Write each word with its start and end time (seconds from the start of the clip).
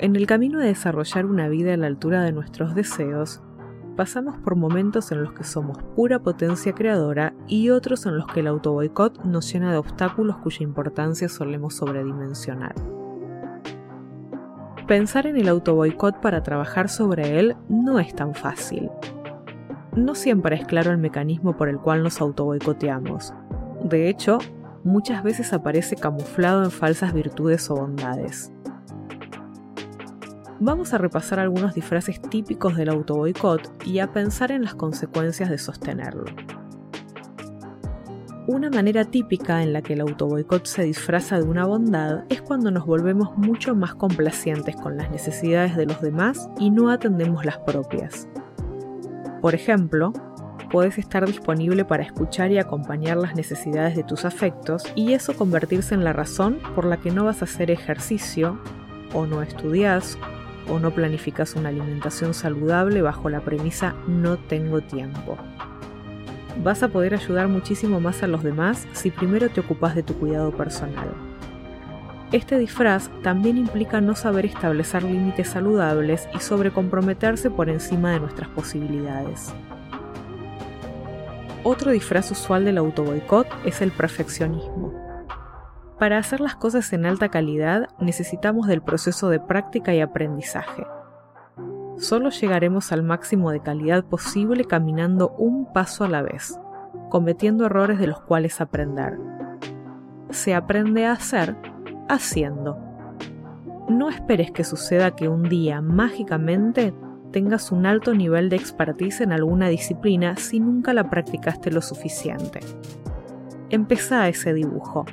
En 0.00 0.14
el 0.14 0.28
camino 0.28 0.60
de 0.60 0.66
desarrollar 0.66 1.26
una 1.26 1.48
vida 1.48 1.74
a 1.74 1.76
la 1.76 1.88
altura 1.88 2.22
de 2.22 2.30
nuestros 2.30 2.76
deseos, 2.76 3.40
pasamos 3.96 4.36
por 4.38 4.54
momentos 4.54 5.10
en 5.10 5.24
los 5.24 5.32
que 5.32 5.42
somos 5.42 5.82
pura 5.96 6.20
potencia 6.20 6.72
creadora 6.72 7.34
y 7.48 7.70
otros 7.70 8.06
en 8.06 8.16
los 8.16 8.28
que 8.28 8.40
el 8.40 8.46
autoboicot 8.46 9.24
nos 9.24 9.52
llena 9.52 9.72
de 9.72 9.78
obstáculos 9.78 10.36
cuya 10.36 10.62
importancia 10.62 11.28
solemos 11.28 11.74
sobredimensionar. 11.74 12.76
Pensar 14.86 15.26
en 15.26 15.36
el 15.36 15.48
autoboicot 15.48 16.20
para 16.20 16.44
trabajar 16.44 16.88
sobre 16.88 17.40
él 17.40 17.56
no 17.68 17.98
es 17.98 18.14
tan 18.14 18.36
fácil. 18.36 18.88
No 19.96 20.14
siempre 20.14 20.54
es 20.54 20.64
claro 20.64 20.92
el 20.92 20.98
mecanismo 20.98 21.56
por 21.56 21.68
el 21.68 21.78
cual 21.78 22.04
nos 22.04 22.20
autoboicoteamos. 22.20 23.34
De 23.82 24.08
hecho, 24.08 24.38
muchas 24.84 25.24
veces 25.24 25.52
aparece 25.52 25.96
camuflado 25.96 26.62
en 26.62 26.70
falsas 26.70 27.12
virtudes 27.12 27.68
o 27.68 27.74
bondades. 27.74 28.52
Vamos 30.60 30.92
a 30.92 30.98
repasar 30.98 31.38
algunos 31.38 31.74
disfraces 31.74 32.20
típicos 32.20 32.76
del 32.76 32.88
autoboicot 32.88 33.86
y 33.86 34.00
a 34.00 34.12
pensar 34.12 34.50
en 34.50 34.62
las 34.62 34.74
consecuencias 34.74 35.50
de 35.50 35.58
sostenerlo. 35.58 36.24
Una 38.48 38.68
manera 38.68 39.04
típica 39.04 39.62
en 39.62 39.72
la 39.72 39.82
que 39.82 39.92
el 39.92 40.00
autoboicot 40.00 40.66
se 40.66 40.82
disfraza 40.82 41.38
de 41.38 41.44
una 41.44 41.64
bondad 41.64 42.24
es 42.28 42.42
cuando 42.42 42.72
nos 42.72 42.86
volvemos 42.86 43.38
mucho 43.38 43.76
más 43.76 43.94
complacientes 43.94 44.74
con 44.74 44.96
las 44.96 45.12
necesidades 45.12 45.76
de 45.76 45.86
los 45.86 46.00
demás 46.00 46.48
y 46.58 46.70
no 46.70 46.90
atendemos 46.90 47.44
las 47.44 47.58
propias. 47.58 48.26
Por 49.40 49.54
ejemplo, 49.54 50.12
puedes 50.72 50.98
estar 50.98 51.24
disponible 51.24 51.84
para 51.84 52.02
escuchar 52.02 52.50
y 52.50 52.58
acompañar 52.58 53.16
las 53.16 53.36
necesidades 53.36 53.94
de 53.94 54.02
tus 54.02 54.24
afectos 54.24 54.82
y 54.96 55.12
eso 55.12 55.36
convertirse 55.36 55.94
en 55.94 56.02
la 56.02 56.12
razón 56.12 56.58
por 56.74 56.84
la 56.84 56.96
que 56.96 57.12
no 57.12 57.26
vas 57.26 57.42
a 57.42 57.44
hacer 57.44 57.70
ejercicio, 57.70 58.58
o 59.14 59.24
no 59.26 59.40
estudias, 59.42 60.18
o 60.68 60.78
no 60.78 60.90
planificas 60.92 61.54
una 61.54 61.68
alimentación 61.70 62.34
saludable 62.34 63.02
bajo 63.02 63.28
la 63.28 63.40
premisa 63.40 63.94
no 64.06 64.36
tengo 64.36 64.80
tiempo. 64.80 65.36
Vas 66.62 66.82
a 66.82 66.88
poder 66.88 67.14
ayudar 67.14 67.48
muchísimo 67.48 68.00
más 68.00 68.22
a 68.22 68.26
los 68.26 68.42
demás 68.42 68.88
si 68.92 69.10
primero 69.10 69.48
te 69.48 69.60
ocupas 69.60 69.94
de 69.94 70.02
tu 70.02 70.14
cuidado 70.14 70.50
personal. 70.50 71.14
Este 72.32 72.58
disfraz 72.58 73.10
también 73.22 73.56
implica 73.56 74.00
no 74.00 74.14
saber 74.14 74.44
establecer 74.44 75.02
límites 75.02 75.48
saludables 75.48 76.28
y 76.34 76.40
sobrecomprometerse 76.40 77.50
por 77.50 77.70
encima 77.70 78.10
de 78.10 78.20
nuestras 78.20 78.48
posibilidades. 78.50 79.54
Otro 81.64 81.90
disfraz 81.90 82.30
usual 82.30 82.64
del 82.64 82.78
autoboicot 82.78 83.46
es 83.64 83.80
el 83.80 83.92
perfeccionismo. 83.92 84.97
Para 85.98 86.18
hacer 86.18 86.40
las 86.40 86.54
cosas 86.54 86.92
en 86.92 87.06
alta 87.06 87.28
calidad 87.28 87.88
necesitamos 87.98 88.68
del 88.68 88.82
proceso 88.82 89.30
de 89.30 89.40
práctica 89.40 89.94
y 89.94 90.00
aprendizaje. 90.00 90.86
Solo 91.96 92.30
llegaremos 92.30 92.92
al 92.92 93.02
máximo 93.02 93.50
de 93.50 93.60
calidad 93.60 94.04
posible 94.04 94.64
caminando 94.64 95.30
un 95.38 95.72
paso 95.72 96.04
a 96.04 96.08
la 96.08 96.22
vez, 96.22 96.56
cometiendo 97.08 97.66
errores 97.66 97.98
de 97.98 98.06
los 98.06 98.20
cuales 98.20 98.60
aprender. 98.60 99.18
Se 100.30 100.54
aprende 100.54 101.06
a 101.06 101.12
hacer 101.12 101.56
haciendo. 102.08 102.78
No 103.88 104.08
esperes 104.08 104.52
que 104.52 104.62
suceda 104.62 105.16
que 105.16 105.28
un 105.28 105.48
día 105.48 105.80
mágicamente 105.80 106.94
tengas 107.32 107.72
un 107.72 107.86
alto 107.86 108.14
nivel 108.14 108.50
de 108.50 108.56
expertise 108.56 109.22
en 109.22 109.32
alguna 109.32 109.68
disciplina 109.68 110.36
si 110.36 110.60
nunca 110.60 110.92
la 110.92 111.10
practicaste 111.10 111.72
lo 111.72 111.82
suficiente. 111.82 112.60
Empezá 113.70 114.28
ese 114.28 114.54
dibujo, 114.54 115.04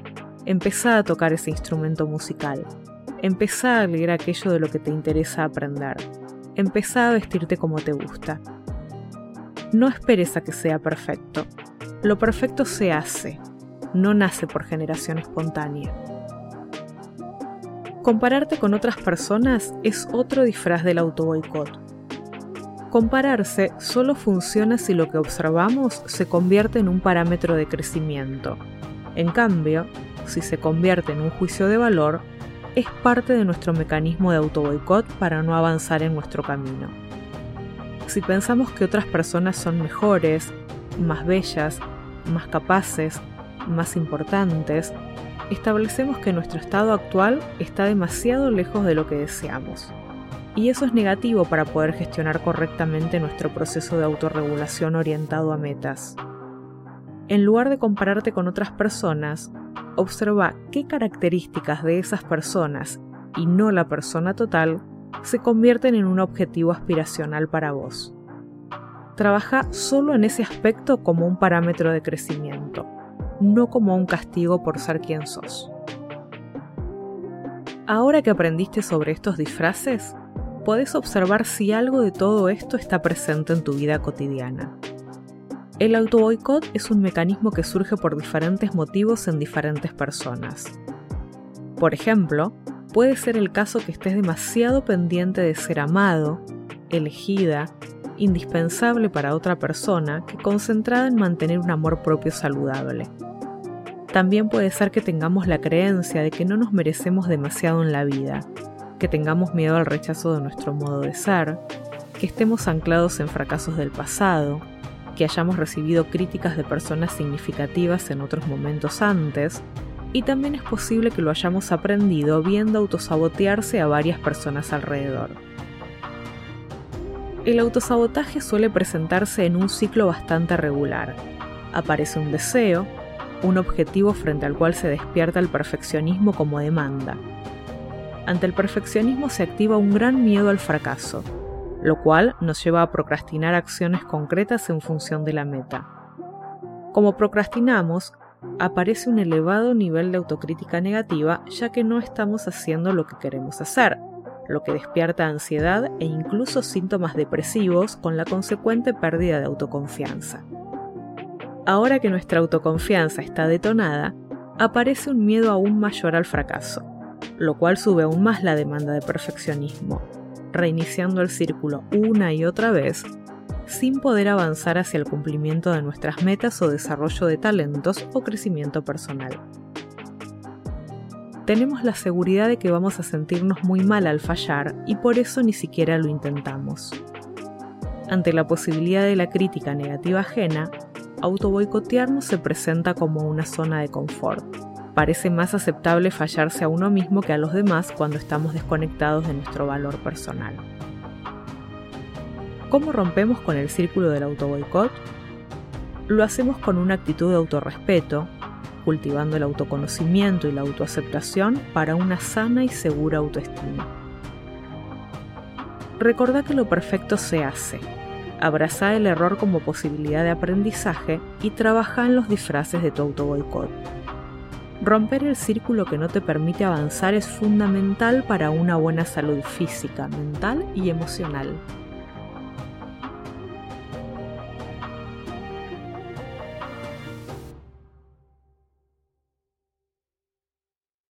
empezá 0.45 0.97
a 0.97 1.03
tocar 1.03 1.33
ese 1.33 1.50
instrumento 1.50 2.07
musical, 2.07 2.66
empezá 3.22 3.81
a 3.81 3.88
leer 3.88 4.11
aquello 4.11 4.51
de 4.51 4.59
lo 4.59 4.67
que 4.67 4.79
te 4.79 4.91
interesa 4.91 5.44
aprender, 5.44 5.97
empezá 6.56 7.09
a 7.09 7.13
vestirte 7.13 7.57
como 7.57 7.78
te 7.78 7.91
gusta. 7.91 8.39
No 9.73 9.88
esperes 9.88 10.38
a 10.38 10.41
que 10.41 10.51
sea 10.51 10.79
perfecto. 10.79 11.45
Lo 12.03 12.17
perfecto 12.17 12.66
se 12.66 12.91
hace, 12.91 13.39
no 13.94 14.13
nace 14.13 14.47
por 14.47 14.63
generación 14.63 15.17
espontánea. 15.17 15.94
Compararte 18.03 18.57
con 18.57 18.73
otras 18.73 18.97
personas 18.97 19.73
es 19.83 20.07
otro 20.12 20.44
disfraz 20.44 20.83
del 20.83 21.00
autoboicot 21.00 21.85
Compararse 22.95 23.73
solo 23.77 24.16
funciona 24.16 24.77
si 24.77 24.94
lo 24.94 25.12
que 25.12 25.17
observamos 25.17 26.01
se 26.06 26.29
convierte 26.29 26.79
en 26.79 26.88
un 26.88 27.01
parámetro 27.01 27.53
de 27.53 27.67
crecimiento. 27.67 28.57
En 29.17 29.31
cambio, 29.31 29.85
si 30.28 30.41
se 30.41 30.58
convierte 30.58 31.13
en 31.13 31.22
un 31.22 31.30
juicio 31.30 31.68
de 31.68 31.78
valor, 31.78 32.22
es 32.75 32.86
parte 33.03 33.34
de 33.34 33.46
nuestro 33.46 33.74
mecanismo 33.74 34.31
de 34.31 34.38
autoboicot 34.38 35.06
para 35.19 35.44
no 35.44 35.56
avanzar 35.56 36.03
en 36.03 36.13
nuestro 36.13 36.44
camino. 36.44 36.90
Si 38.08 38.22
pensamos 38.22 38.72
que 38.72 38.86
otras 38.86 39.06
personas 39.06 39.56
son 39.56 39.81
mejores, 39.81 40.53
más 41.00 41.25
bellas, 41.25 41.80
más 42.31 42.47
capaces, 42.47 43.22
más 43.68 43.96
importantes, 43.96 44.94
establecemos 45.50 46.18
que 46.18 46.34
nuestro 46.34 46.59
estado 46.59 46.94
actual 46.94 47.40
está 47.59 47.86
demasiado 47.86 48.52
lejos 48.52 48.86
de 48.86 48.96
lo 48.96 49.07
que 49.07 49.16
deseamos 49.16 49.92
y 50.56 50.69
eso 50.69 50.86
es 50.86 50.94
negativo 50.94 51.46
para 51.46 51.66
poder 51.66 51.94
gestionar 51.94 52.42
correctamente 52.42 53.19
nuestro 53.19 53.50
proceso 53.50 53.97
de 53.97 54.06
autorregulación 54.06 54.96
orientado 54.96 55.52
a 55.52 55.57
metas. 55.57 56.16
En 57.28 57.44
lugar 57.44 57.69
de 57.69 57.78
compararte 57.78 58.31
con 58.31 58.47
otras 58.47 58.72
personas, 58.72 59.52
observa 59.95 60.56
qué 60.72 60.85
características 60.88 61.83
de 61.83 62.00
esas 62.00 62.23
personas 62.23 63.00
y 63.38 63.45
no 63.45 63.72
la 63.72 63.88
persona 63.88 64.35
total 64.35 64.81
se 65.23 65.39
convierten 65.39 65.95
en 65.95 66.06
un 66.06 66.19
objetivo 66.19 66.72
aspiracional 66.72 67.47
para 67.47 67.72
vos. 67.72 68.13
Trabaja 69.16 69.72
solo 69.72 70.13
en 70.13 70.23
ese 70.23 70.44
aspecto 70.44 71.03
como 71.03 71.25
un 71.25 71.38
parámetro 71.38 71.91
de 71.91 72.01
crecimiento, 72.01 72.85
no 73.39 73.69
como 73.69 73.95
un 73.95 74.06
castigo 74.06 74.63
por 74.63 74.79
ser 74.79 75.00
quien 75.00 75.25
sos. 75.25 75.72
Ahora 77.88 78.22
que 78.22 78.29
aprendiste 78.29 78.81
sobre 78.81 79.12
estos 79.12 79.38
disfraces, 79.38 80.16
podés 80.66 80.95
observar 80.95 81.45
si 81.45 81.72
algo 81.72 82.01
de 82.01 82.12
todo 82.12 82.50
esto 82.50 82.75
está 82.77 83.01
presente 83.01 83.53
en 83.53 83.63
tu 83.63 83.73
vida 83.73 84.00
cotidiana. 84.00 84.75
El 85.80 85.96
autoboicot 85.96 86.66
es 86.74 86.90
un 86.90 87.02
mecanismo 87.02 87.52
que 87.52 87.63
surge 87.63 87.97
por 87.97 88.18
diferentes 88.18 88.74
motivos 88.74 89.28
en 89.28 89.40
diferentes 89.40 89.94
personas. 89.94 90.66
Por 91.78 91.94
ejemplo, 91.94 92.53
puede 92.94 93.18
ser 93.18 93.36
el 93.36 93.52
caso 93.52 93.80
que 93.80 93.91
estés 93.91 94.16
demasiado 94.16 94.86
pendiente 94.86 95.41
de 95.41 95.53
ser 95.53 95.80
amado, 95.80 96.41
elegida, 96.90 97.66
indispensable 98.18 99.09
para 99.09 99.36
otra 99.36 99.59
persona 99.59 100.24
que 100.25 100.38
concentrada 100.38 101.08
en 101.08 101.16
mantener 101.16 101.59
un 101.59 101.69
amor 101.69 102.02
propio 102.02 102.31
saludable. 102.31 103.09
También 104.13 104.47
puede 104.47 104.72
ser 104.72 104.92
que 104.92 105.02
tengamos 105.02 105.46
la 105.46 105.59
creencia 105.59 106.22
de 106.22 106.31
que 106.31 106.46
no 106.46 106.56
nos 106.56 106.72
merecemos 106.72 107.28
demasiado 107.28 107.84
en 107.84 107.92
la 107.92 108.06
vida 108.06 108.40
que 109.00 109.07
tengamos 109.07 109.53
miedo 109.53 109.75
al 109.75 109.86
rechazo 109.86 110.34
de 110.34 110.42
nuestro 110.42 110.74
modo 110.74 111.02
de 111.02 111.13
ser, 111.13 111.59
que 112.19 112.25
estemos 112.25 112.68
anclados 112.68 113.19
en 113.19 113.28
fracasos 113.28 113.78
del 113.78 113.92
pasado, 113.92 114.62
que 115.15 115.23
hayamos 115.23 115.57
recibido 115.57 116.05
críticas 116.07 116.57
de 116.57 116.63
personas 116.63 117.13
significativas 117.13 118.11
en 118.11 118.21
otros 118.21 118.47
momentos 118.47 119.01
antes, 119.01 119.61
y 120.13 120.21
también 120.21 120.55
es 120.55 120.61
posible 120.61 121.11
que 121.11 121.21
lo 121.21 121.29
hayamos 121.29 121.71
aprendido 121.71 122.41
viendo 122.41 122.79
autosabotearse 122.79 123.81
a 123.81 123.87
varias 123.87 124.19
personas 124.19 124.71
alrededor. 124.73 125.29
El 127.45 127.59
autosabotaje 127.59 128.41
suele 128.41 128.69
presentarse 128.69 129.45
en 129.45 129.56
un 129.56 129.69
ciclo 129.69 130.07
bastante 130.07 130.57
regular. 130.57 131.15
Aparece 131.73 132.19
un 132.19 132.31
deseo, 132.31 132.88
un 133.44 133.57
objetivo 133.57 134.13
frente 134.13 134.45
al 134.45 134.56
cual 134.56 134.73
se 134.73 134.88
despierta 134.88 135.39
el 135.39 135.50
perfeccionismo 135.50 136.33
como 136.33 136.59
demanda, 136.59 137.18
ante 138.25 138.47
el 138.47 138.53
perfeccionismo 138.53 139.29
se 139.29 139.44
activa 139.44 139.77
un 139.77 139.94
gran 139.94 140.23
miedo 140.23 140.50
al 140.50 140.57
fracaso, 140.57 141.23
lo 141.85 142.01
cual 142.01 142.35
nos 142.41 142.63
lleva 142.63 142.81
a 142.81 142.91
procrastinar 142.91 143.53
acciones 143.53 144.03
concretas 144.03 144.71
en 144.71 144.81
función 144.81 145.23
de 145.23 145.33
la 145.33 145.45
meta. 145.45 145.87
Como 146.93 147.15
procrastinamos, 147.15 148.13
aparece 148.57 149.07
un 149.07 149.19
elevado 149.19 149.75
nivel 149.75 150.11
de 150.11 150.17
autocrítica 150.17 150.81
negativa 150.81 151.43
ya 151.47 151.71
que 151.71 151.83
no 151.83 151.99
estamos 151.99 152.47
haciendo 152.47 152.91
lo 152.91 153.05
que 153.05 153.17
queremos 153.19 153.61
hacer, 153.61 153.99
lo 154.47 154.63
que 154.63 154.71
despierta 154.71 155.27
ansiedad 155.27 155.91
e 155.99 156.05
incluso 156.05 156.63
síntomas 156.63 157.13
depresivos 157.13 157.97
con 157.97 158.17
la 158.17 158.25
consecuente 158.25 158.95
pérdida 158.95 159.39
de 159.39 159.45
autoconfianza. 159.45 160.43
Ahora 161.67 161.99
que 161.99 162.09
nuestra 162.09 162.39
autoconfianza 162.39 163.21
está 163.21 163.47
detonada, 163.47 164.15
aparece 164.57 165.11
un 165.11 165.23
miedo 165.23 165.51
aún 165.51 165.77
mayor 165.77 166.15
al 166.15 166.25
fracaso 166.25 166.83
lo 167.37 167.57
cual 167.57 167.77
sube 167.77 168.03
aún 168.03 168.23
más 168.23 168.43
la 168.43 168.55
demanda 168.55 168.93
de 168.93 169.01
perfeccionismo, 169.01 170.01
reiniciando 170.56 171.22
el 171.22 171.30
círculo 171.30 171.84
una 171.96 172.34
y 172.34 172.46
otra 172.46 172.72
vez 172.72 173.04
sin 173.68 174.00
poder 174.00 174.28
avanzar 174.28 174.78
hacia 174.78 174.98
el 174.98 175.06
cumplimiento 175.06 175.72
de 175.72 175.81
nuestras 175.81 176.24
metas 176.24 176.62
o 176.62 176.69
desarrollo 176.69 177.28
de 177.28 177.38
talentos 177.38 178.07
o 178.13 178.24
crecimiento 178.24 178.84
personal. 178.84 179.40
tenemos 181.46 181.84
la 181.84 181.94
seguridad 181.94 182.48
de 182.48 182.57
que 182.57 182.72
vamos 182.72 183.00
a 183.00 183.04
sentirnos 183.04 183.63
muy 183.63 183.84
mal 183.84 184.07
al 184.07 184.19
fallar 184.19 184.75
y 184.88 184.96
por 184.96 185.19
eso 185.19 185.44
ni 185.44 185.54
siquiera 185.54 185.98
lo 185.98 186.07
intentamos. 186.07 186.92
Ante 188.10 188.34
la 188.34 188.48
posibilidad 188.48 189.04
de 189.04 189.16
la 189.16 189.30
crítica 189.30 189.75
negativa 189.75 190.22
ajena, 190.22 190.69
autoboicotearnos 191.22 192.25
se 192.25 192.38
presenta 192.38 192.94
como 192.94 193.28
una 193.28 193.46
zona 193.46 193.81
de 193.81 193.90
confort. 193.90 194.44
Parece 194.95 195.30
más 195.30 195.53
aceptable 195.53 196.09
fallarse 196.09 196.63
a 196.63 196.69
uno 196.69 196.89
mismo 196.89 197.19
que 197.19 197.33
a 197.33 197.38
los 197.38 197.51
demás 197.51 197.92
cuando 197.92 198.18
estamos 198.18 198.53
desconectados 198.53 199.27
de 199.27 199.33
nuestro 199.33 199.68
valor 199.68 199.97
personal. 199.97 200.56
¿Cómo 202.69 202.94
rompemos 202.94 203.42
con 203.42 203.57
el 203.57 203.69
círculo 203.69 204.09
del 204.09 204.24
autoboicot? 204.24 204.92
Lo 206.07 206.24
hacemos 206.24 206.57
con 206.59 206.77
una 206.77 206.94
actitud 206.94 207.30
de 207.30 207.36
autorrespeto, 207.36 208.30
cultivando 208.86 209.36
el 209.36 209.44
autoconocimiento 209.44 210.47
y 210.47 210.53
la 210.53 210.62
autoaceptación 210.62 211.59
para 211.74 211.95
una 211.95 212.21
sana 212.21 212.63
y 212.63 212.69
segura 212.69 213.18
autoestima. 213.18 213.86
Recordá 216.00 216.44
que 216.44 216.53
lo 216.53 216.69
perfecto 216.69 217.18
se 217.18 217.44
hace. 217.44 217.81
Abrazá 218.39 218.94
el 218.94 219.07
error 219.07 219.38
como 219.38 219.59
posibilidad 219.59 220.24
de 220.24 220.30
aprendizaje 220.30 221.19
y 221.42 221.50
trabajá 221.50 222.06
en 222.06 222.15
los 222.15 222.30
disfraces 222.30 222.81
de 222.81 222.92
tu 222.92 223.01
autoboicot. 223.01 223.69
Romper 224.85 225.23
el 225.23 225.35
círculo 225.35 225.85
que 225.85 225.97
no 225.97 226.09
te 226.09 226.21
permite 226.21 226.63
avanzar 226.63 227.15
es 227.15 227.25
fundamental 227.25 228.23
para 228.23 228.51
una 228.51 228.75
buena 228.75 229.03
salud 229.03 229.41
física, 229.41 230.07
mental 230.07 230.63
y 230.75 230.91
emocional. 230.91 231.55